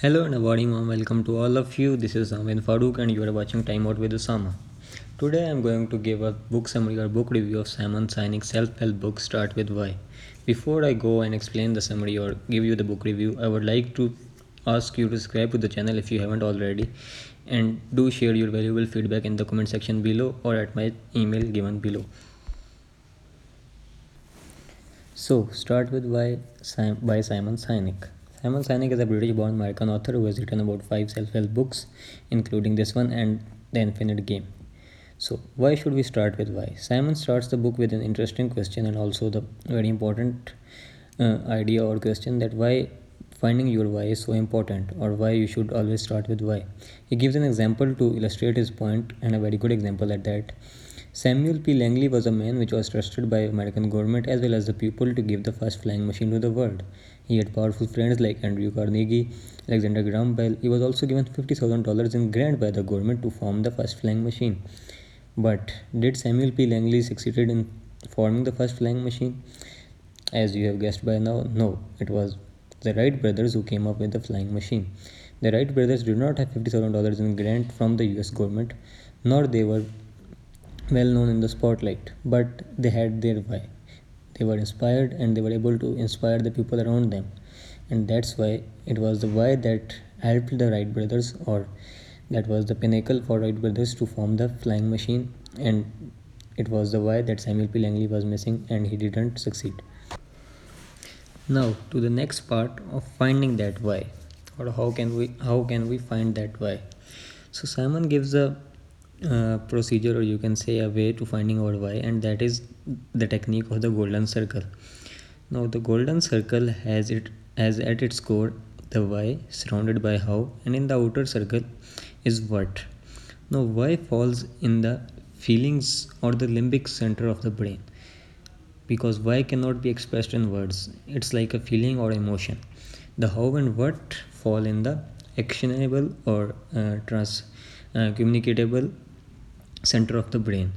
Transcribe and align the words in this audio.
Hello 0.00 0.24
and 0.24 0.34
a 0.34 0.38
warm 0.38 0.88
welcome 0.88 1.24
to 1.24 1.38
all 1.38 1.56
of 1.56 1.78
you. 1.78 1.96
This 1.96 2.14
is 2.14 2.30
Amin 2.30 2.60
Farooq 2.60 2.98
and 2.98 3.10
you 3.10 3.22
are 3.22 3.32
watching 3.32 3.64
Time 3.64 3.86
Out 3.86 3.96
with 3.96 4.12
Osama. 4.12 4.52
Today 5.16 5.46
I 5.46 5.48
am 5.48 5.62
going 5.62 5.88
to 5.88 5.96
give 5.96 6.20
a 6.20 6.32
book 6.32 6.68
summary 6.68 6.98
or 6.98 7.08
book 7.08 7.30
review 7.30 7.60
of 7.60 7.66
Simon 7.66 8.06
Sinek's 8.06 8.50
self-help 8.50 9.00
book 9.00 9.18
Start 9.18 9.56
With 9.56 9.70
Why. 9.70 9.96
Before 10.44 10.84
I 10.84 10.92
go 10.92 11.22
and 11.22 11.34
explain 11.34 11.72
the 11.72 11.80
summary 11.80 12.18
or 12.18 12.34
give 12.50 12.62
you 12.62 12.76
the 12.76 12.84
book 12.84 13.04
review, 13.04 13.38
I 13.40 13.48
would 13.48 13.64
like 13.64 13.94
to 13.94 14.14
ask 14.66 14.98
you 14.98 15.08
to 15.08 15.16
subscribe 15.16 15.52
to 15.52 15.56
the 15.56 15.66
channel 15.66 15.96
if 15.96 16.12
you 16.12 16.20
haven't 16.20 16.42
already 16.42 16.90
and 17.46 17.80
do 17.94 18.10
share 18.10 18.34
your 18.34 18.50
valuable 18.50 18.84
feedback 18.84 19.24
in 19.24 19.36
the 19.36 19.46
comment 19.46 19.70
section 19.70 20.02
below 20.02 20.34
or 20.42 20.56
at 20.56 20.76
my 20.76 20.92
email 21.14 21.40
given 21.40 21.78
below. 21.78 22.04
So, 25.14 25.48
Start 25.52 25.90
With 25.90 26.04
Why 26.04 26.38
by 27.00 27.22
Simon 27.22 27.56
Sinek. 27.56 28.10
Simon 28.46 28.62
Sinek 28.62 28.92
is 28.92 29.00
a 29.00 29.06
British-born 29.06 29.54
American 29.54 29.88
author 29.88 30.12
who 30.12 30.24
has 30.26 30.38
written 30.38 30.60
about 30.60 30.80
five 30.80 31.10
self-help 31.10 31.52
books, 31.52 31.86
including 32.30 32.76
this 32.76 32.94
one 32.94 33.10
and 33.12 33.40
The 33.72 33.80
Infinite 33.80 34.24
Game. 34.24 34.46
So, 35.18 35.40
why 35.56 35.74
should 35.74 35.94
we 35.94 36.04
start 36.04 36.38
with 36.38 36.50
why? 36.50 36.76
Simon 36.78 37.16
starts 37.16 37.48
the 37.48 37.56
book 37.56 37.76
with 37.76 37.92
an 37.92 38.02
interesting 38.02 38.48
question 38.48 38.86
and 38.86 38.96
also 38.96 39.30
the 39.30 39.42
very 39.66 39.88
important 39.88 40.52
uh, 41.18 41.38
idea 41.48 41.84
or 41.84 41.98
question 41.98 42.38
that 42.38 42.54
why 42.54 42.88
finding 43.40 43.66
your 43.66 43.88
why 43.88 44.04
is 44.04 44.22
so 44.22 44.32
important 44.32 44.92
or 45.00 45.12
why 45.14 45.30
you 45.30 45.48
should 45.48 45.72
always 45.72 46.02
start 46.02 46.28
with 46.28 46.40
why. 46.40 46.64
He 47.06 47.16
gives 47.16 47.34
an 47.34 47.42
example 47.42 47.96
to 47.96 48.16
illustrate 48.16 48.56
his 48.56 48.70
point 48.70 49.12
and 49.22 49.34
a 49.34 49.40
very 49.40 49.56
good 49.56 49.72
example 49.72 50.12
at 50.12 50.22
that. 50.22 50.52
Samuel 51.12 51.58
P. 51.58 51.74
Langley 51.74 52.08
was 52.08 52.26
a 52.26 52.30
man 52.30 52.58
which 52.58 52.72
was 52.72 52.90
trusted 52.90 53.28
by 53.28 53.38
American 53.38 53.90
government 53.90 54.28
as 54.28 54.40
well 54.40 54.54
as 54.54 54.66
the 54.66 54.74
people 54.74 55.14
to 55.14 55.22
give 55.22 55.42
the 55.42 55.52
first 55.52 55.82
flying 55.82 56.06
machine 56.06 56.30
to 56.30 56.38
the 56.38 56.50
world. 56.50 56.82
He 57.28 57.38
had 57.38 57.52
powerful 57.52 57.88
friends 57.88 58.20
like 58.20 58.44
Andrew 58.44 58.70
Carnegie, 58.70 59.30
Alexander 59.68 60.02
Graham 60.02 60.34
Bell. 60.34 60.54
He 60.62 60.68
was 60.68 60.80
also 60.80 61.06
given 61.06 61.24
$50,000 61.24 62.14
in 62.14 62.30
grant 62.30 62.60
by 62.60 62.70
the 62.70 62.84
government 62.84 63.22
to 63.22 63.30
form 63.30 63.62
the 63.62 63.70
first 63.72 64.00
flying 64.00 64.22
machine. 64.22 64.62
But 65.36 65.72
did 65.98 66.16
Samuel 66.16 66.52
P. 66.52 66.66
Langley 66.66 67.02
succeeded 67.02 67.50
in 67.50 67.68
forming 68.10 68.44
the 68.44 68.52
first 68.52 68.76
flying 68.78 69.02
machine? 69.02 69.42
As 70.32 70.54
you 70.54 70.66
have 70.68 70.78
guessed 70.78 71.04
by 71.04 71.18
now, 71.18 71.46
no. 71.52 71.80
It 71.98 72.10
was 72.10 72.36
the 72.80 72.94
Wright 72.94 73.20
brothers 73.20 73.54
who 73.54 73.62
came 73.64 73.86
up 73.88 73.98
with 73.98 74.12
the 74.12 74.20
flying 74.20 74.54
machine. 74.54 74.92
The 75.40 75.50
Wright 75.50 75.74
brothers 75.74 76.04
did 76.04 76.18
not 76.18 76.38
have 76.38 76.50
$50,000 76.50 77.18
in 77.18 77.36
grant 77.36 77.72
from 77.72 77.96
the 77.96 78.06
US 78.18 78.30
government, 78.30 78.72
nor 79.24 79.46
they 79.48 79.64
were 79.64 79.84
well 80.90 81.06
known 81.06 81.28
in 81.28 81.40
the 81.40 81.48
spotlight, 81.48 82.12
but 82.24 82.62
they 82.78 82.90
had 82.90 83.20
their 83.20 83.40
why. 83.40 83.62
They 84.38 84.44
were 84.44 84.56
inspired 84.56 85.12
and 85.12 85.36
they 85.36 85.40
were 85.40 85.52
able 85.52 85.78
to 85.78 85.96
inspire 85.96 86.38
the 86.38 86.50
people 86.50 86.80
around 86.80 87.10
them. 87.10 87.30
And 87.88 88.08
that's 88.08 88.36
why 88.36 88.62
it 88.84 88.98
was 88.98 89.20
the 89.20 89.28
why 89.28 89.56
that 89.56 89.94
helped 90.20 90.56
the 90.58 90.70
Wright 90.70 90.92
brothers, 90.92 91.34
or 91.46 91.68
that 92.30 92.48
was 92.48 92.66
the 92.66 92.74
pinnacle 92.74 93.22
for 93.22 93.40
Wright 93.40 93.60
brothers 93.60 93.94
to 93.96 94.06
form 94.06 94.36
the 94.36 94.48
flying 94.48 94.90
machine. 94.90 95.32
And 95.58 96.12
it 96.56 96.68
was 96.68 96.92
the 96.92 97.00
why 97.00 97.22
that 97.22 97.40
Samuel 97.40 97.68
P. 97.68 97.78
Langley 97.78 98.06
was 98.06 98.24
missing 98.24 98.66
and 98.68 98.86
he 98.86 98.96
didn't 98.96 99.38
succeed. 99.38 99.74
Now 101.48 101.76
to 101.90 102.00
the 102.00 102.10
next 102.10 102.40
part 102.40 102.80
of 102.92 103.06
finding 103.18 103.56
that 103.58 103.80
why 103.80 104.06
or 104.58 104.70
how 104.70 104.90
can 104.90 105.16
we 105.16 105.32
how 105.42 105.62
can 105.64 105.88
we 105.88 105.98
find 105.98 106.34
that 106.34 106.60
why. 106.60 106.80
So 107.52 107.66
Simon 107.66 108.08
gives 108.08 108.34
a 108.34 108.56
uh, 109.24 109.58
procedure 109.68 110.18
or 110.18 110.22
you 110.22 110.36
can 110.36 110.54
say 110.54 110.80
a 110.80 110.88
way 110.88 111.12
to 111.12 111.24
finding 111.24 111.58
our 111.60 111.76
why 111.76 111.92
and 111.92 112.20
that 112.22 112.42
is 112.42 112.62
the 113.14 113.26
technique 113.26 113.70
of 113.70 113.80
the 113.80 113.88
golden 113.88 114.26
circle. 114.26 114.62
Now 115.50 115.66
the 115.66 115.78
golden 115.78 116.20
circle 116.20 116.68
has 116.68 117.10
it 117.10 117.30
as 117.56 117.78
at 117.78 118.02
its 118.02 118.20
core 118.20 118.52
the 118.90 119.02
why 119.02 119.38
surrounded 119.48 120.02
by 120.02 120.18
how 120.18 120.52
and 120.64 120.76
in 120.76 120.86
the 120.86 120.98
outer 120.98 121.24
circle 121.24 121.62
is 122.24 122.42
what. 122.42 122.84
Now 123.50 123.62
why 123.62 123.96
falls 123.96 124.44
in 124.60 124.82
the 124.82 125.00
feelings 125.34 126.12
or 126.20 126.32
the 126.32 126.46
limbic 126.46 126.86
center 126.86 127.26
of 127.28 127.42
the 127.42 127.50
brain? 127.50 127.82
Because 128.86 129.18
why 129.18 129.42
cannot 129.42 129.80
be 129.80 129.88
expressed 129.88 130.34
in 130.34 130.52
words. 130.52 130.90
It's 131.08 131.32
like 131.32 131.54
a 131.54 131.60
feeling 131.60 131.98
or 131.98 132.12
emotion. 132.12 132.58
The 133.18 133.28
how 133.28 133.56
and 133.56 133.76
what 133.76 134.14
fall 134.30 134.66
in 134.66 134.82
the 134.82 135.02
actionable 135.38 136.14
or 136.26 136.54
uh, 136.74 136.96
trans 137.06 137.44
uh, 137.94 138.12
communicatable 138.12 138.92
center 139.86 140.18
of 140.18 140.30
the 140.30 140.38
brain. 140.38 140.72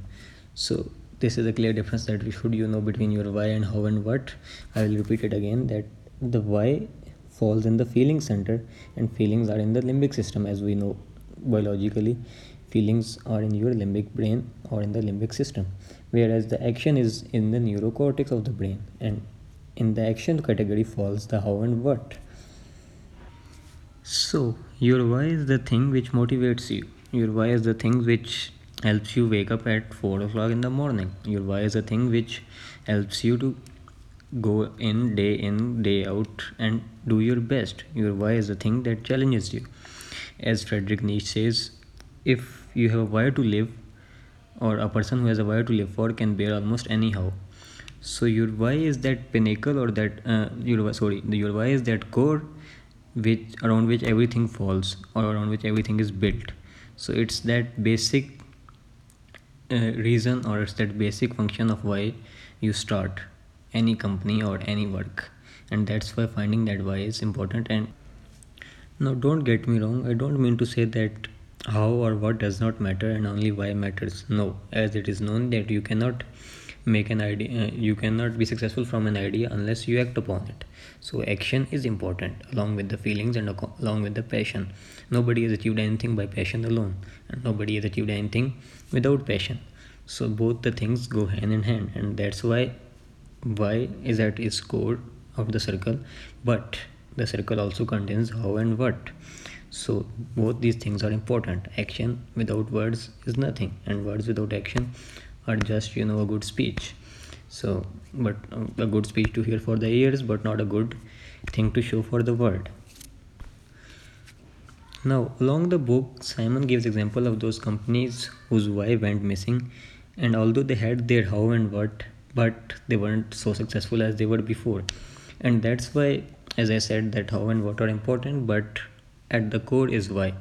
So 0.54 0.92
this 1.20 1.38
is 1.38 1.46
a 1.46 1.54
clear 1.54 1.74
difference 1.74 2.06
that 2.06 2.24
we 2.24 2.32
should 2.32 2.56
you 2.56 2.68
know 2.68 2.82
between 2.82 3.12
your 3.12 3.32
why 3.32 3.46
and 3.46 3.66
how 3.66 3.86
and 3.86 4.06
what. 4.06 4.34
I 4.76 4.84
will 4.84 4.98
repeat 4.98 5.24
it 5.24 5.34
again 5.34 5.68
that 5.68 5.86
the 6.22 6.42
why 6.42 6.88
falls 7.30 7.66
in 7.66 7.78
the 7.78 7.86
feeling 7.86 8.22
center 8.22 8.64
and 8.96 9.12
feelings 9.16 9.50
are 9.50 9.60
in 9.60 9.74
the 9.74 9.82
limbic 9.82 10.14
system 10.14 10.46
as 10.46 10.62
we 10.62 10.76
know 10.76 10.98
biologically. 11.38 12.18
Feelings 12.70 13.18
are 13.26 13.42
in 13.42 13.56
your 13.56 13.74
limbic 13.74 14.10
brain 14.14 14.52
or 14.70 14.82
in 14.84 14.92
the 14.92 15.02
limbic 15.02 15.34
system 15.34 15.66
whereas 16.12 16.48
the 16.48 16.62
action 16.66 16.98
is 16.98 17.24
in 17.34 17.52
the 17.52 17.60
neurocortex 17.60 18.32
of 18.32 18.44
the 18.46 18.52
brain 18.52 18.82
and 19.00 19.22
in 19.76 19.94
the 19.94 20.06
action 20.06 20.42
category 20.42 20.84
falls 20.84 21.28
the 21.28 21.42
how 21.42 21.62
and 21.62 21.84
what. 21.84 22.18
So 24.04 24.56
your 24.80 25.06
why 25.08 25.26
is 25.26 25.46
the 25.46 25.60
thing 25.60 25.92
which 25.92 26.12
motivates 26.12 26.70
you. 26.70 26.88
Your 27.12 27.32
why 27.32 27.48
is 27.48 27.64
the 27.64 27.74
thing 27.74 28.06
which 28.06 28.52
helps 28.84 29.16
you 29.16 29.28
wake 29.28 29.52
up 29.52 29.68
at 29.68 29.94
4 29.94 30.22
o'clock 30.22 30.52
in 30.52 30.62
the 30.62 30.70
morning. 30.70 31.16
Your 31.26 31.42
why 31.42 31.62
is 31.62 31.76
a 31.76 31.82
thing 31.82 32.10
which 32.10 32.44
helps 32.88 33.24
you 33.24 33.38
to 33.38 33.56
go 34.42 34.72
in 34.78 35.16
day 35.16 35.34
in 35.34 35.82
day 35.82 36.06
out 36.06 36.44
and 36.60 36.82
do 37.08 37.20
your 37.20 37.40
best. 37.40 37.84
Your 37.94 38.14
why 38.14 38.34
is 38.34 38.50
a 38.50 38.56
thing 38.56 38.84
that 38.84 39.04
challenges 39.04 39.54
you. 39.54 39.66
As 40.40 40.64
frederick 40.64 41.04
Nietzsche 41.04 41.50
says 41.50 41.72
if 42.24 42.68
you 42.74 42.90
have 42.90 43.00
a 43.00 43.06
why 43.06 43.30
to 43.30 43.44
live 43.44 43.70
or 44.62 44.78
a 44.78 44.88
person 44.88 45.20
who 45.20 45.26
has 45.28 45.40
a 45.40 45.46
why 45.46 45.62
to 45.62 45.74
live 45.74 45.90
for 45.90 46.12
can 46.14 46.36
bear 46.36 46.54
almost 46.54 46.90
anyhow. 46.90 47.32
So 48.02 48.26
your 48.26 48.48
why 48.48 48.74
is 48.74 49.00
that 49.00 49.32
pinnacle 49.32 49.80
or 49.80 49.92
that 49.92 50.26
uh, 50.26 50.50
your 50.64 50.94
sorry 50.94 51.22
your 51.30 51.54
why 51.54 51.68
is 51.68 51.84
that 51.84 52.12
core 52.12 52.44
which 53.16 53.56
around 53.64 53.88
which 53.88 54.04
everything 54.04 54.48
falls 54.48 54.96
or 55.16 55.24
around 55.24 55.50
which 55.50 55.66
everything 55.66 56.00
is 56.00 56.12
built. 56.12 56.52
So 56.96 57.14
it's 57.14 57.40
that 57.42 57.84
basic 57.84 58.39
uh, 59.72 59.94
reason 60.10 60.46
or 60.46 60.62
it's 60.62 60.74
that 60.74 60.98
basic 60.98 61.36
function 61.36 61.70
of 61.70 61.84
why 61.84 62.14
you 62.60 62.74
start 62.74 63.22
any 63.74 63.96
company 63.96 64.42
or 64.42 64.60
any 64.66 64.88
work. 64.88 65.32
And 65.72 65.88
that's 65.88 66.18
why 66.18 66.28
finding 66.28 66.66
that 66.66 66.84
why 66.84 66.98
is 66.98 67.22
important. 67.22 67.68
And 67.70 67.88
now 69.02 69.14
don't 69.14 69.46
get 69.50 69.66
me 69.66 69.80
wrong 69.80 70.00
i 70.12 70.14
don't 70.22 70.40
mean 70.46 70.58
to 70.62 70.66
say 70.66 70.84
that 70.84 71.28
how 71.68 71.90
or 72.06 72.16
what 72.16 72.38
does 72.38 72.60
not 72.60 72.80
matter 72.82 73.10
and 73.12 73.28
only 73.28 73.52
why 73.52 73.74
matters. 73.74 74.24
No 74.30 74.58
as 74.72 74.96
it 74.96 75.08
is 75.10 75.20
known 75.22 75.50
that 75.52 75.70
you 75.70 75.82
cannot 75.82 76.24
make 76.86 77.10
an 77.10 77.22
idea 77.22 77.66
uh, 77.66 77.72
you 77.72 77.96
cannot 77.96 78.38
be 78.38 78.46
successful 78.46 78.86
from 78.86 79.08
an 79.08 79.18
idea 79.18 79.50
unless 79.52 79.88
you 79.88 80.00
act 80.00 80.18
upon 80.18 80.48
it. 80.48 80.64
So 81.02 81.24
action 81.24 81.68
is 81.72 81.86
important 81.86 82.42
along 82.52 82.76
with 82.78 82.90
the 82.90 82.98
feelings 82.98 83.36
and 83.36 83.50
along 83.80 84.04
with 84.04 84.16
the 84.16 84.24
passion. 84.24 84.74
Nobody 85.10 85.44
has 85.44 85.52
achieved 85.52 85.80
anything 85.80 86.16
by 86.16 86.26
passion 86.26 86.66
alone 86.66 86.96
and 87.30 87.44
nobody 87.44 87.76
has 87.76 87.86
achieved 87.86 88.10
anything 88.10 88.62
without 88.92 89.26
passion. 89.26 89.60
So 90.06 90.28
both 90.28 90.62
the 90.62 90.72
things 90.72 91.08
go 91.08 91.26
hand 91.26 91.54
in 91.54 91.64
hand 91.64 91.92
and 91.96 92.18
that's 92.18 92.44
why 92.44 92.72
why 93.44 93.90
is 94.04 94.20
at 94.20 94.40
its 94.40 94.60
core 94.60 95.00
of 95.38 95.52
the 95.52 95.60
circle. 95.60 96.00
But 96.44 96.80
the 97.16 97.28
circle 97.28 97.60
also 97.60 97.86
contains 97.86 98.32
how 98.32 98.58
and 98.58 98.78
what. 98.78 99.12
So 99.70 100.06
both 100.36 100.62
these 100.62 100.76
things 100.76 101.04
are 101.04 101.12
important. 101.12 101.68
Action 101.78 102.26
without 102.36 102.72
words 102.72 103.10
is 103.26 103.38
nothing 103.38 103.78
and 103.86 104.06
words 104.06 104.28
without 104.28 104.54
action 104.54 104.92
are 105.48 105.56
just 105.56 105.96
you 105.96 106.06
know 106.06 106.22
a 106.22 106.26
good 106.26 106.44
speech. 106.44 106.94
So 107.48 107.86
but 108.14 108.36
uh, 108.52 108.66
a 108.78 108.88
good 108.88 109.06
speech 109.06 109.34
to 109.34 109.44
hear 109.44 109.60
for 109.60 109.78
the 109.78 109.88
ears 109.88 110.22
but 110.22 110.44
not 110.44 110.60
a 110.60 110.66
good 110.66 110.98
thing 111.52 111.72
to 111.74 111.82
show 111.82 112.02
for 112.02 112.24
the 112.24 112.34
world 112.34 112.70
now 115.04 115.32
along 115.40 115.70
the 115.70 115.78
book 115.78 116.24
simon 116.24 116.68
gives 116.68 116.86
example 116.86 117.28
of 117.28 117.40
those 117.40 117.60
companies 117.60 118.30
whose 118.50 118.70
why 118.70 118.96
went 118.96 119.22
missing 119.22 119.72
and 120.18 120.36
although 120.36 120.64
they 120.64 120.76
had 120.76 121.08
their 121.08 121.26
how 121.26 121.50
and 121.50 121.72
what 121.72 122.04
but 122.36 122.74
they 122.88 122.96
weren't 122.96 123.34
so 123.34 123.54
successful 123.54 124.02
as 124.02 124.16
they 124.18 124.26
were 124.26 124.42
before. 124.42 124.84
And 125.42 125.62
that's 125.62 125.94
why 125.96 126.24
as 126.58 126.72
i 126.72 126.78
said 126.78 127.12
that 127.14 127.30
how 127.32 127.50
and 127.50 127.64
what 127.64 127.82
are 127.82 127.88
important 127.88 128.46
but 128.48 128.80
at 129.32 129.52
the 129.52 129.60
core 129.60 129.90
is 129.90 130.10
why. 130.12 130.34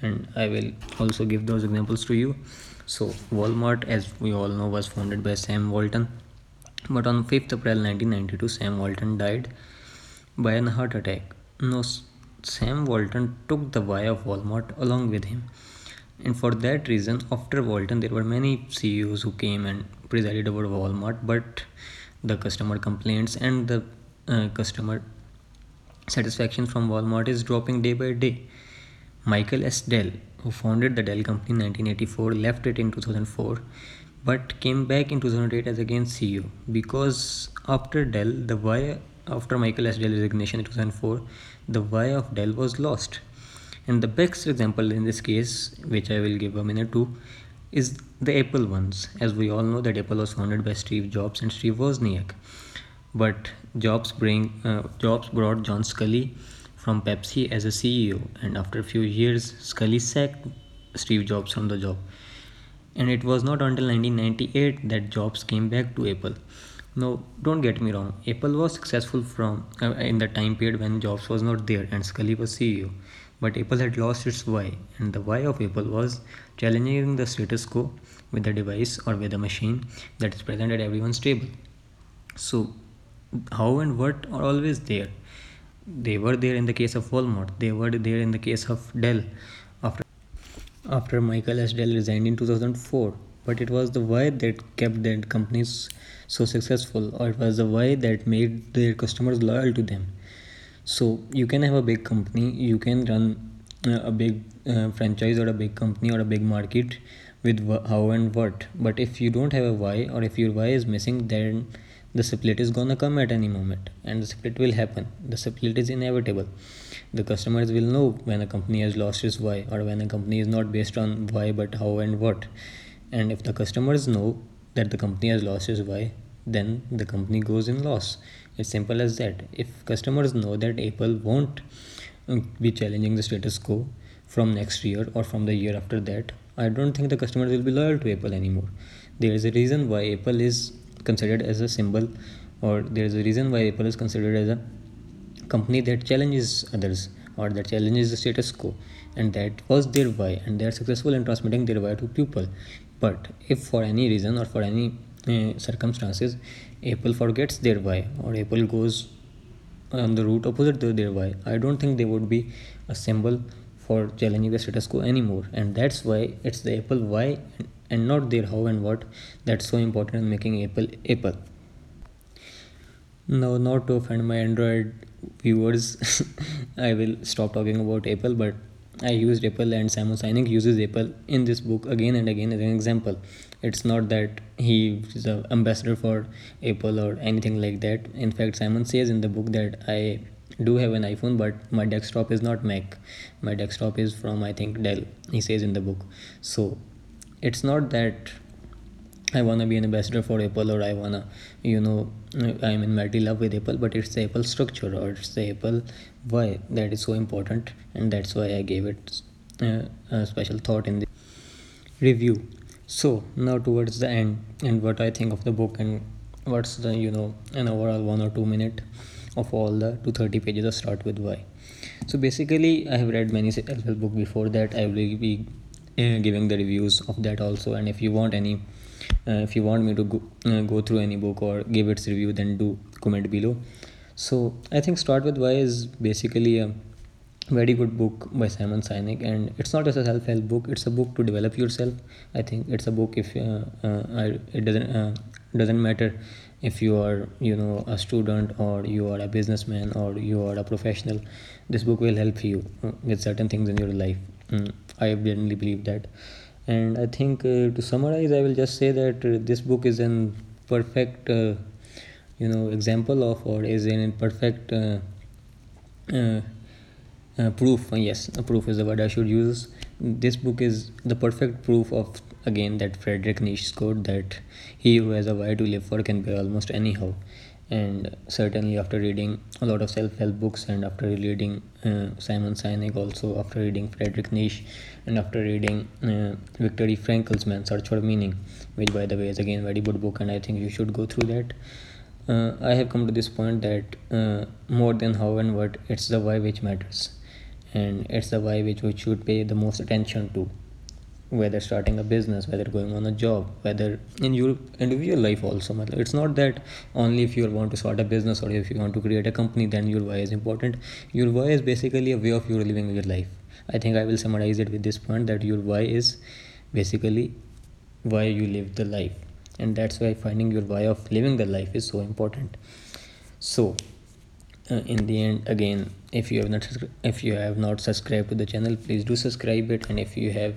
And 0.00 0.28
i 0.36 0.48
will 0.48 0.72
also 0.98 1.24
give 1.24 1.46
those 1.46 1.64
examples 1.64 2.04
to 2.06 2.14
you. 2.14 2.36
So 2.86 3.08
walmart 3.40 3.86
as 3.88 4.08
we 4.20 4.32
all 4.32 4.48
know 4.48 4.68
was 4.68 4.86
founded 4.86 5.22
by 5.22 5.34
sam 5.34 5.70
walton. 5.70 6.08
But 6.88 7.06
on 7.06 7.24
5th 7.24 7.56
april 7.58 7.82
1992 7.88 8.48
sam 8.48 8.78
walton 8.78 9.18
died 9.18 9.48
by 10.36 10.52
a 10.54 10.70
heart 10.70 10.94
attack. 10.94 11.34
No 11.60 11.82
sam 12.42 12.84
walton 12.84 13.36
took 13.48 13.72
the 13.72 13.80
why 13.80 14.02
of 14.02 14.24
walmart 14.24 14.76
along 14.78 15.10
with 15.10 15.24
him 15.24 15.44
and 16.24 16.38
for 16.38 16.50
that 16.50 16.88
reason 16.88 17.20
after 17.32 17.62
walton 17.62 18.00
there 18.00 18.16
were 18.18 18.24
many 18.24 18.66
ceos 18.68 19.22
who 19.22 19.32
came 19.32 19.66
and 19.66 19.84
presided 20.08 20.48
over 20.48 20.66
walmart 20.66 21.18
but 21.22 21.64
the 22.24 22.36
customer 22.36 22.78
complaints 22.78 23.36
and 23.36 23.68
the 23.68 23.82
uh, 24.28 24.48
customer 24.48 25.02
satisfaction 26.08 26.66
from 26.66 26.88
Walmart 26.88 27.28
is 27.28 27.42
dropping 27.42 27.82
day 27.82 27.92
by 27.92 28.12
day. 28.12 28.42
Michael 29.24 29.64
S. 29.64 29.80
Dell, 29.80 30.10
who 30.42 30.50
founded 30.50 30.96
the 30.96 31.02
Dell 31.02 31.22
company 31.22 31.50
in 31.50 31.58
1984, 31.58 32.32
left 32.34 32.66
it 32.66 32.78
in 32.78 32.90
2004 32.90 33.62
but 34.24 34.58
came 34.60 34.84
back 34.84 35.12
in 35.12 35.20
2008 35.20 35.66
as 35.68 35.78
again 35.78 36.04
CEO 36.04 36.44
because 36.72 37.50
after 37.68 38.04
Dell, 38.04 38.30
the 38.32 38.56
why 38.56 38.98
after 39.30 39.58
Michael 39.58 39.86
S. 39.86 39.98
Dell 39.98 40.10
resignation 40.10 40.60
in 40.60 40.66
2004, 40.66 41.20
the 41.68 41.82
why 41.82 42.06
of 42.06 42.34
Dell 42.34 42.52
was 42.52 42.78
lost. 42.78 43.20
And 43.86 44.02
the 44.02 44.08
best 44.08 44.46
example 44.46 44.92
in 44.92 45.04
this 45.04 45.20
case, 45.20 45.74
which 45.86 46.10
I 46.10 46.20
will 46.20 46.36
give 46.36 46.56
a 46.56 46.64
minute 46.64 46.92
to, 46.92 47.16
is 47.72 47.98
the 48.20 48.38
Apple 48.38 48.66
ones. 48.66 49.08
As 49.20 49.34
we 49.34 49.50
all 49.50 49.62
know 49.62 49.80
that 49.80 49.96
Apple 49.96 50.18
was 50.18 50.34
founded 50.34 50.64
by 50.64 50.72
Steve 50.72 51.10
Jobs 51.10 51.42
and 51.42 51.52
Steve 51.52 51.76
Wozniak. 51.76 52.32
But 53.14 53.50
Jobs 53.76 54.12
bring 54.12 54.60
uh, 54.64 54.88
Jobs 54.98 55.28
brought 55.28 55.62
John 55.62 55.82
Sculley 55.82 56.34
from 56.76 57.02
Pepsi 57.02 57.50
as 57.50 57.64
a 57.64 57.68
CEO, 57.68 58.20
and 58.42 58.56
after 58.56 58.78
a 58.78 58.84
few 58.84 59.00
years, 59.00 59.52
Sculley 59.60 60.00
sacked 60.00 60.46
Steve 60.94 61.26
Jobs 61.26 61.52
from 61.52 61.68
the 61.68 61.78
job. 61.78 61.96
And 62.94 63.10
it 63.10 63.24
was 63.24 63.44
not 63.44 63.62
until 63.62 63.86
1998 63.86 64.88
that 64.88 65.10
Jobs 65.10 65.44
came 65.44 65.68
back 65.68 65.94
to 65.96 66.08
Apple. 66.10 66.34
No, 67.00 67.22
don't 67.42 67.60
get 67.60 67.80
me 67.80 67.92
wrong. 67.92 68.12
Apple 68.26 68.54
was 68.60 68.72
successful 68.74 69.22
from 69.22 69.64
uh, 69.80 69.92
in 70.10 70.18
the 70.18 70.26
time 70.26 70.56
period 70.56 70.80
when 70.80 71.00
Jobs 71.00 71.28
was 71.28 71.42
not 71.42 71.64
there 71.64 71.86
and 71.92 72.02
Sculley 72.02 72.36
was 72.36 72.54
CEO. 72.56 72.90
But 73.40 73.56
Apple 73.56 73.78
had 73.78 73.96
lost 73.96 74.26
its 74.26 74.44
why, 74.46 74.72
and 74.98 75.12
the 75.12 75.20
why 75.20 75.38
of 75.50 75.62
Apple 75.62 75.84
was 75.84 76.20
challenging 76.56 77.14
the 77.14 77.26
status 77.26 77.66
quo 77.66 77.92
with 78.32 78.48
a 78.48 78.52
device 78.52 78.98
or 79.06 79.14
with 79.14 79.32
a 79.32 79.38
machine 79.38 79.86
that 80.18 80.34
is 80.34 80.42
present 80.42 80.72
at 80.72 80.80
everyone's 80.80 81.20
table. 81.20 81.46
So, 82.34 82.74
how 83.52 83.78
and 83.78 83.96
what 83.96 84.26
are 84.32 84.42
always 84.42 84.80
there. 84.80 85.08
They 85.86 86.18
were 86.18 86.36
there 86.36 86.56
in 86.56 86.66
the 86.66 86.78
case 86.82 86.96
of 86.96 87.10
Walmart. 87.10 87.50
They 87.60 87.70
were 87.70 87.92
there 87.92 88.18
in 88.18 88.32
the 88.32 88.42
case 88.50 88.68
of 88.68 88.90
Dell. 89.06 89.22
After 89.84 90.02
after 90.90 91.20
Michael 91.20 91.60
S. 91.60 91.72
Dell 91.74 91.94
resigned 92.02 92.26
in 92.26 92.36
2004, 92.36 93.14
but 93.48 93.60
it 93.66 93.70
was 93.78 93.92
the 93.98 94.04
why 94.12 94.22
that 94.44 94.62
kept 94.76 95.02
that 95.08 95.28
companies 95.34 95.74
so 96.26 96.44
successful, 96.44 97.10
or 97.16 97.30
it 97.30 97.38
was 97.38 97.56
the 97.56 97.66
why 97.66 97.94
that 98.06 98.26
made 98.26 98.74
their 98.74 98.94
customers 98.94 99.42
loyal 99.42 99.72
to 99.72 99.82
them. 99.82 100.06
So 100.84 101.20
you 101.32 101.46
can 101.46 101.62
have 101.62 101.74
a 101.74 101.82
big 101.82 102.04
company 102.04 102.50
you 102.50 102.78
can 102.78 103.04
run 103.04 103.24
uh, 103.86 104.00
a 104.04 104.10
big 104.10 104.42
uh, 104.66 104.90
franchise 104.90 105.38
or 105.38 105.48
a 105.48 105.52
big 105.52 105.74
company 105.74 106.10
or 106.10 106.20
a 106.20 106.24
big 106.24 106.42
market 106.42 106.96
with 107.42 107.60
how 107.88 108.10
and 108.10 108.34
what 108.34 108.66
but 108.74 108.98
if 108.98 109.20
you 109.20 109.28
don't 109.30 109.52
have 109.52 109.66
a 109.66 109.72
why 109.72 110.08
or 110.12 110.22
if 110.22 110.38
your 110.38 110.50
why 110.50 110.68
is 110.78 110.86
missing 110.86 111.28
then 111.28 111.66
the 112.14 112.22
split 112.22 112.58
is 112.58 112.70
gonna 112.70 112.96
come 112.96 113.18
at 113.18 113.30
any 113.30 113.48
moment 113.48 113.90
and 114.02 114.22
the 114.22 114.26
split 114.26 114.58
will 114.58 114.72
happen. 114.72 115.06
The 115.28 115.36
split 115.36 115.78
is 115.78 115.90
inevitable. 115.90 116.48
The 117.12 117.22
customers 117.22 117.70
will 117.70 117.82
know 117.82 118.18
when 118.24 118.40
a 118.40 118.46
company 118.46 118.80
has 118.80 118.96
lost 118.96 119.24
its 119.24 119.38
why 119.38 119.66
or 119.70 119.84
when 119.84 120.00
a 120.00 120.06
company 120.06 120.40
is 120.40 120.48
not 120.48 120.72
based 120.72 120.96
on 120.96 121.26
why 121.28 121.52
but 121.52 121.74
how 121.74 121.98
and 121.98 122.18
what 122.18 122.46
and 123.12 123.32
if 123.32 123.42
the 123.42 123.52
customers 123.52 124.06
know 124.06 124.40
that 124.74 124.90
the 124.90 124.96
company 124.96 125.28
has 125.28 125.42
lost 125.42 125.68
its 125.68 125.80
why 125.80 126.12
then 126.46 126.82
the 126.90 127.04
company 127.04 127.40
goes 127.40 127.68
in 127.68 127.82
loss. 127.82 128.16
It's 128.56 128.70
simple 128.70 129.02
as 129.02 129.18
that. 129.18 129.42
If 129.52 129.84
customers 129.84 130.32
know 130.34 130.56
that 130.56 130.80
apple 130.80 131.16
won't 131.16 131.60
uh, 132.28 132.36
be 132.60 132.72
challenging 132.72 133.16
the 133.16 133.22
status 133.22 133.58
quo 133.58 133.86
from 134.26 134.54
next 134.54 134.84
year 134.84 135.08
or 135.14 135.24
from 135.24 135.46
the 135.46 135.54
year 135.54 135.74
after 135.76 135.98
that 136.08 136.32
i 136.58 136.68
don't 136.68 136.96
think 136.96 137.08
the 137.08 137.16
customers 137.16 137.50
will 137.50 137.62
be 137.68 137.70
loyal 137.70 137.98
to 137.98 138.12
apple 138.12 138.34
anymore. 138.34 138.68
There 139.20 139.32
is 139.32 139.44
a 139.44 139.50
reason 139.52 139.88
why 139.88 140.10
apple 140.10 140.40
is 140.40 140.72
considered 141.04 141.42
as 141.42 141.60
a 141.60 141.68
symbol 141.68 142.08
or 142.60 142.82
there 142.82 143.04
is 143.04 143.14
a 143.14 143.22
reason 143.22 143.50
why 143.50 143.68
apple 143.68 143.86
is 143.86 143.96
considered 143.96 144.36
as 144.36 144.48
a 144.48 144.58
company 145.48 145.80
that 145.82 146.04
challenges 146.04 146.68
others 146.74 147.08
or 147.36 147.48
that 147.50 147.68
challenges 147.68 148.10
the 148.10 148.16
status 148.16 148.50
quo 148.52 148.74
and 149.18 149.32
that 149.34 149.60
was 149.68 149.90
their 149.98 150.08
why 150.22 150.30
and 150.46 150.60
they 150.60 150.64
are 150.70 150.76
successful 150.78 151.14
in 151.18 151.24
transmitting 151.24 151.66
their 151.66 151.80
why 151.80 151.94
to 151.94 152.08
people. 152.08 152.48
But 153.00 153.28
if 153.48 153.68
for 153.68 153.82
any 153.82 154.08
reason 154.08 154.38
or 154.38 154.46
for 154.46 154.62
any 154.62 154.86
uh, 155.26 155.58
circumstances 155.58 156.36
apple 156.90 157.12
forgets 157.12 157.58
their 157.58 157.78
why 157.86 158.06
or 158.22 158.34
apple 158.36 158.64
goes 158.74 159.08
on 159.92 160.14
the 160.14 160.24
route 160.24 160.46
opposite 160.50 160.78
to 160.80 160.92
their 160.92 161.10
why 161.16 161.34
i 161.44 161.56
don't 161.64 161.78
think 161.78 161.98
they 161.98 162.04
would 162.04 162.28
be 162.28 162.38
a 162.88 162.94
symbol 162.94 163.40
for 163.88 163.98
challenging 164.20 164.52
the 164.54 164.58
status 164.58 164.86
quo 164.86 165.00
anymore. 165.00 165.44
And 165.52 165.74
that's 165.74 166.04
why 166.04 166.34
it's 166.44 166.60
the 166.60 166.78
apple 166.78 167.04
why 167.14 167.38
and 167.90 168.06
not 168.06 168.30
their 168.30 168.46
how 168.46 168.66
and 168.66 168.82
what 168.84 169.04
that's 169.46 169.68
so 169.74 169.78
important 169.78 170.22
in 170.22 170.30
making 170.30 170.62
apple 170.62 170.88
apple. 171.08 171.36
Now 173.26 173.56
not 173.56 173.86
to 173.88 173.94
offend 173.94 174.28
my 174.28 174.36
android 174.36 174.92
viewers 175.42 175.86
i 176.88 176.92
will 176.98 177.14
stop 177.30 177.52
talking 177.54 177.80
about 177.84 178.06
apple 178.10 178.34
but 178.42 178.54
i 179.02 179.10
used 179.10 179.44
apple 179.44 179.72
and 179.72 179.90
simon 179.90 180.16
sinek 180.16 180.48
uses 180.48 180.80
apple 180.80 181.12
in 181.26 181.44
this 181.44 181.60
book 181.60 181.86
again 181.86 182.16
and 182.16 182.28
again 182.28 182.52
as 182.52 182.60
an 182.60 182.74
example. 182.74 183.20
It's 183.60 183.84
not 183.84 184.08
that 184.08 184.40
he 184.56 185.02
is 185.14 185.26
an 185.26 185.44
ambassador 185.50 185.96
for 185.96 186.26
apple 186.64 187.00
or 187.00 187.18
anything 187.20 187.60
like 187.60 187.80
that. 187.80 188.06
In 188.14 188.30
fact 188.30 188.56
simon 188.56 188.84
says 188.84 189.10
in 189.10 189.20
the 189.20 189.28
book 189.28 189.52
that 189.52 189.84
i 189.88 190.20
do 190.62 190.76
have 190.76 190.92
an 190.92 191.02
iphone 191.02 191.36
but 191.36 191.72
my 191.72 191.84
desktop 191.84 192.32
is 192.32 192.42
not 192.42 192.64
mac. 192.64 192.96
My 193.40 193.54
desktop 193.54 193.98
is 193.98 194.14
from 194.14 194.42
i 194.42 194.52
think 194.52 194.82
dell 194.82 195.02
he 195.30 195.40
says 195.40 195.62
in 195.62 195.72
the 195.72 195.80
book. 195.80 196.04
So 196.40 196.78
it's 197.42 197.62
not 197.62 197.90
that 197.90 198.32
i 199.34 199.42
want 199.42 199.60
to 199.60 199.66
be 199.66 199.76
an 199.76 199.84
ambassador 199.84 200.22
for 200.22 200.40
apple 200.40 200.70
or 200.70 200.82
i 200.82 200.92
want 200.92 201.12
to 201.12 201.24
you 201.62 201.80
know 201.80 202.10
i'm 202.62 202.82
in 202.82 202.94
madly 202.94 203.20
love 203.20 203.40
with 203.40 203.54
apple 203.54 203.76
but 203.76 203.94
it's 203.94 204.14
the 204.14 204.24
apple 204.24 204.44
structure 204.44 204.94
or 204.94 205.10
it's 205.10 205.34
the 205.34 205.50
apple 205.50 205.82
why 206.30 206.58
that 206.70 206.92
is 206.92 207.02
so 207.02 207.12
important 207.12 207.72
and 207.94 208.12
that's 208.12 208.34
why 208.34 208.54
i 208.54 208.62
gave 208.62 208.86
it 208.86 209.20
uh, 209.60 209.82
a 210.10 210.26
special 210.26 210.58
thought 210.58 210.86
in 210.86 211.00
the 211.00 211.06
review. 212.00 212.46
So 212.86 213.24
now 213.36 213.58
towards 213.58 213.98
the 213.98 214.08
end 214.08 214.44
and 214.62 214.80
what 214.82 215.00
i 215.00 215.10
think 215.10 215.32
of 215.32 215.44
the 215.44 215.52
book 215.52 215.78
and 215.78 216.00
what's 216.44 216.76
the 216.76 216.94
you 216.96 217.10
know 217.10 217.34
an 217.54 217.68
overall 217.68 218.02
one 218.02 218.22
or 218.22 218.30
two 218.30 218.46
minute 218.46 218.80
of 219.36 219.52
all 219.52 219.70
the 219.70 219.90
230 220.04 220.40
pages 220.40 220.64
of 220.64 220.74
start 220.74 221.04
with 221.04 221.18
why. 221.18 221.44
So 222.06 222.18
basically 222.18 222.88
i 222.88 222.96
have 222.96 223.08
read 223.08 223.32
many 223.32 223.50
self-help 223.50 223.98
book 223.98 224.14
before 224.14 224.48
that. 224.50 224.74
I 224.74 224.86
will 224.86 225.16
be 225.26 225.46
uh, 225.98 226.18
giving 226.28 226.48
the 226.48 226.56
reviews 226.56 227.00
of 227.02 227.22
that 227.24 227.40
also. 227.40 227.74
And 227.74 227.88
if 227.88 228.00
you 228.00 228.12
want 228.12 228.32
any 228.32 228.60
uh, 229.26 229.40
if 229.46 229.56
you 229.56 229.62
want 229.62 229.82
me 229.82 229.94
to 229.94 230.04
go, 230.04 230.22
uh, 230.46 230.60
go 230.62 230.80
through 230.80 230.98
any 230.98 231.16
book 231.16 231.42
or 231.42 231.62
give 231.64 231.88
its 231.88 232.06
review 232.06 232.32
then 232.32 232.56
do 232.56 232.78
comment 233.00 233.30
below 233.30 233.56
so 234.14 234.54
i 234.72 234.80
think 234.80 234.98
start 234.98 235.24
with 235.24 235.38
why 235.38 235.52
is 235.52 235.86
basically 235.86 236.58
a 236.58 236.72
very 237.50 237.74
good 237.74 237.96
book 237.96 238.28
by 238.32 238.48
Simon 238.48 238.82
Sinek, 238.82 239.24
and 239.24 239.54
it's 239.58 239.72
not 239.72 239.84
just 239.84 239.96
a 239.96 240.04
self-help 240.04 240.44
book. 240.44 240.66
It's 240.68 240.86
a 240.86 240.90
book 240.90 241.14
to 241.16 241.22
develop 241.24 241.56
yourself. 241.56 241.94
I 242.34 242.42
think 242.42 242.68
it's 242.68 242.86
a 242.86 242.92
book 242.92 243.14
if 243.16 243.34
uh, 243.36 243.64
uh, 243.82 244.38
it 244.52 244.64
doesn't 244.64 244.82
uh, 244.82 245.14
doesn't 245.56 245.80
matter 245.80 246.18
if 246.60 246.82
you 246.82 246.96
are 246.96 247.28
you 247.40 247.56
know 247.56 247.84
a 247.86 247.96
student 247.96 248.58
or 248.58 248.84
you 248.84 249.08
are 249.08 249.20
a 249.20 249.28
businessman 249.28 249.92
or 249.92 250.18
you 250.18 250.44
are 250.46 250.56
a 250.56 250.64
professional. 250.64 251.20
This 251.70 251.84
book 251.84 252.00
will 252.00 252.16
help 252.16 252.44
you 252.44 252.64
uh, 252.84 252.92
with 253.02 253.20
certain 253.22 253.48
things 253.48 253.68
in 253.68 253.78
your 253.78 253.92
life. 253.92 254.16
Mm, 254.50 254.72
I 255.00 255.14
genuinely 255.14 255.54
believe 255.54 255.84
that, 255.84 256.06
and 256.68 256.98
I 256.98 257.06
think 257.06 257.40
uh, 257.40 257.70
to 257.74 257.82
summarize, 257.82 258.30
I 258.30 258.42
will 258.42 258.54
just 258.54 258.76
say 258.76 258.92
that 258.92 259.24
uh, 259.24 259.38
this 259.40 259.60
book 259.62 259.86
is 259.86 259.98
an 260.00 260.36
perfect 260.66 261.28
you 261.30 262.48
know 262.48 262.68
example 262.68 263.24
of 263.28 263.44
or 263.46 263.64
is 263.64 263.86
in 263.86 264.12
perfect 264.12 264.70
uh, 264.72 264.98
proof 267.56 267.92
uh, 267.92 267.96
yes 267.96 268.28
proof 268.46 268.68
is 268.68 268.76
the 268.76 268.84
word 268.84 269.00
i 269.00 269.08
should 269.08 269.28
use. 269.28 269.68
This 270.00 270.36
book 270.36 270.60
is 270.60 270.90
the 271.04 271.16
perfect 271.16 271.62
proof 271.64 271.92
of 271.92 272.20
again 272.46 272.78
that 272.78 272.96
frederick 272.96 273.40
Nietzsche's 273.40 273.72
quote 273.72 274.04
that 274.04 274.38
he 274.76 274.98
who 274.98 275.10
has 275.10 275.26
a 275.26 275.34
why 275.34 275.54
to 275.54 275.64
live 275.64 275.84
for 275.84 276.02
can 276.02 276.22
be 276.22 276.36
almost 276.36 276.70
anyhow 276.70 277.14
and 277.70 278.16
certainly 278.28 278.78
after 278.78 278.98
reading 278.98 279.40
a 279.60 279.66
lot 279.66 279.82
of 279.82 279.90
self-help 279.90 280.34
books 280.40 280.68
and 280.68 280.84
after 280.84 281.06
reading 281.06 281.60
uh, 281.84 282.08
Simon 282.18 282.54
Sinek 282.54 282.96
also 282.96 283.38
after 283.38 283.60
reading 283.60 283.88
frederick 283.88 284.32
Nietzsche 284.32 284.66
and 285.06 285.18
after 285.18 285.42
reading 285.42 285.86
uh, 286.02 286.96
Frankl's 286.96 287.44
Man 287.44 287.66
Search 287.66 287.88
for 287.88 288.00
Meaning 288.00 288.36
which 288.76 288.92
by 288.92 289.04
the 289.04 289.16
way 289.16 289.28
is 289.28 289.38
again 289.38 289.62
very 289.64 289.80
good 289.80 290.00
book 290.00 290.20
and 290.20 290.30
I 290.30 290.38
think 290.38 290.58
you 290.58 290.70
should 290.70 290.92
go 290.92 291.04
through 291.04 291.28
that. 291.28 291.52
Uh, 292.28 292.56
I 292.60 292.74
have 292.74 292.90
come 292.90 293.06
to 293.06 293.12
this 293.12 293.28
point 293.28 293.62
that 293.62 293.96
uh, 294.10 294.44
more 294.68 294.92
than 294.92 295.14
how 295.14 295.38
and 295.38 295.56
what 295.56 295.78
it's 295.88 296.08
the 296.08 296.20
why 296.20 296.38
which 296.38 296.62
matters. 296.62 297.10
And 297.72 298.06
it's 298.10 298.30
the 298.30 298.40
why 298.40 298.62
which 298.62 298.82
we 298.82 298.94
should 298.96 299.24
pay 299.24 299.44
the 299.44 299.54
most 299.54 299.80
attention 299.80 300.32
to 300.34 300.50
whether 301.30 301.60
starting 301.60 301.98
a 301.98 302.02
business 302.02 302.48
whether 302.48 302.64
going 302.64 302.94
on 302.96 303.04
a 303.04 303.12
job 303.12 303.50
whether 303.62 304.00
in 304.22 304.32
your 304.32 304.56
individual 304.78 305.18
life 305.18 305.44
also 305.44 305.74
it's 305.92 306.14
not 306.14 306.34
that 306.34 306.62
only 306.94 307.22
if 307.22 307.36
you 307.36 307.50
want 307.50 307.70
to 307.70 307.76
start 307.76 308.00
a 308.00 308.04
business 308.04 308.42
or 308.42 308.50
if 308.50 308.70
you 308.70 308.78
want 308.78 308.94
to 308.94 309.00
create 309.00 309.26
a 309.26 309.32
company 309.32 309.66
then 309.66 309.86
your 309.86 310.02
why 310.02 310.16
is 310.16 310.32
important. 310.32 310.76
Your 311.12 311.30
why 311.30 311.48
is 311.56 311.62
basically 311.62 312.12
a 312.12 312.18
way 312.18 312.30
of 312.30 312.48
your 312.48 312.64
living 312.64 312.90
your 312.90 313.02
life. 313.02 313.28
I 313.72 313.78
think 313.78 313.96
i 313.96 314.04
will 314.04 314.16
summarize 314.16 314.58
it 314.58 314.70
with 314.70 314.82
this 314.82 314.98
point 314.98 315.26
that 315.26 315.42
your 315.42 315.58
why 315.58 315.80
is 315.80 316.16
basically 316.72 317.34
why 318.02 318.24
you 318.24 318.46
live 318.46 318.74
the 318.74 318.84
life. 318.84 319.12
And 319.58 319.74
that's 319.74 320.00
why 320.00 320.14
finding 320.14 320.50
your 320.52 320.62
why 320.62 320.82
of 320.82 321.10
living 321.10 321.36
the 321.36 321.46
life 321.46 321.74
is 321.74 321.86
so 321.86 322.00
important. 322.00 322.56
So 323.40 323.76
uh, 324.70 324.82
in 324.94 325.06
the 325.06 325.22
end 325.22 325.48
again 325.48 325.90
if 326.12 326.30
you 326.32 326.40
have 326.40 326.50
not 326.50 326.68
if 327.02 327.22
you 327.24 327.34
have 327.34 327.58
not 327.58 327.80
subscribed 327.80 328.28
to 328.30 328.34
the 328.34 328.46
channel 328.46 328.76
please 328.76 329.04
do 329.04 329.16
subscribe 329.16 329.70
it. 329.70 329.88
And 329.90 329.98
if 330.00 330.16
you 330.16 330.30
have 330.32 330.54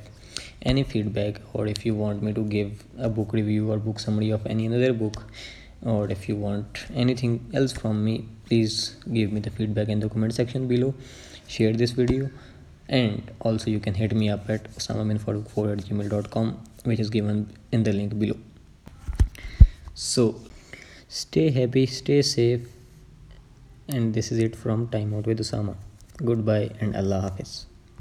any 0.61 0.83
feedback 0.83 1.41
or 1.53 1.67
if 1.67 1.85
you 1.85 1.95
want 1.95 2.21
me 2.21 2.33
to 2.33 2.43
give 2.43 2.83
a 2.97 3.09
book 3.09 3.33
review 3.33 3.71
or 3.71 3.77
book 3.77 3.99
summary 3.99 4.29
of 4.29 4.45
any 4.45 4.65
another 4.65 4.93
book 4.93 5.23
or 5.83 6.09
if 6.09 6.29
you 6.29 6.35
want 6.35 6.85
anything 6.93 7.49
else 7.53 7.71
from 7.71 8.03
me 8.03 8.27
please 8.45 8.95
give 9.13 9.31
me 9.31 9.39
the 9.39 9.49
feedback 9.49 9.89
in 9.89 9.99
the 9.99 10.09
comment 10.09 10.33
section 10.33 10.67
below. 10.67 10.93
Share 11.47 11.73
this 11.73 11.91
video. 11.91 12.29
And 12.89 13.31
also 13.39 13.69
you 13.69 13.79
can 13.79 13.93
hit 13.93 14.13
me 14.13 14.29
up 14.29 14.49
at 14.49 14.65
osamaminfarooq4 14.75 15.71
at 15.71 15.85
gmail.com 15.85 16.61
which 16.83 16.99
is 16.99 17.09
given 17.09 17.55
in 17.71 17.83
the 17.83 17.93
link 17.93 18.19
below. 18.19 18.37
So 19.93 20.35
stay 21.07 21.51
happy 21.51 21.85
stay 21.85 22.21
safe. 22.21 22.67
And 23.87 24.13
this 24.13 24.31
is 24.31 24.39
it 24.39 24.55
from 24.55 24.89
time 24.89 25.13
out 25.13 25.25
with 25.25 25.39
osama 25.39 25.75
goodbye 26.23 26.69
and 26.79 26.95
allah 26.95 27.21
hafiz 27.21 27.70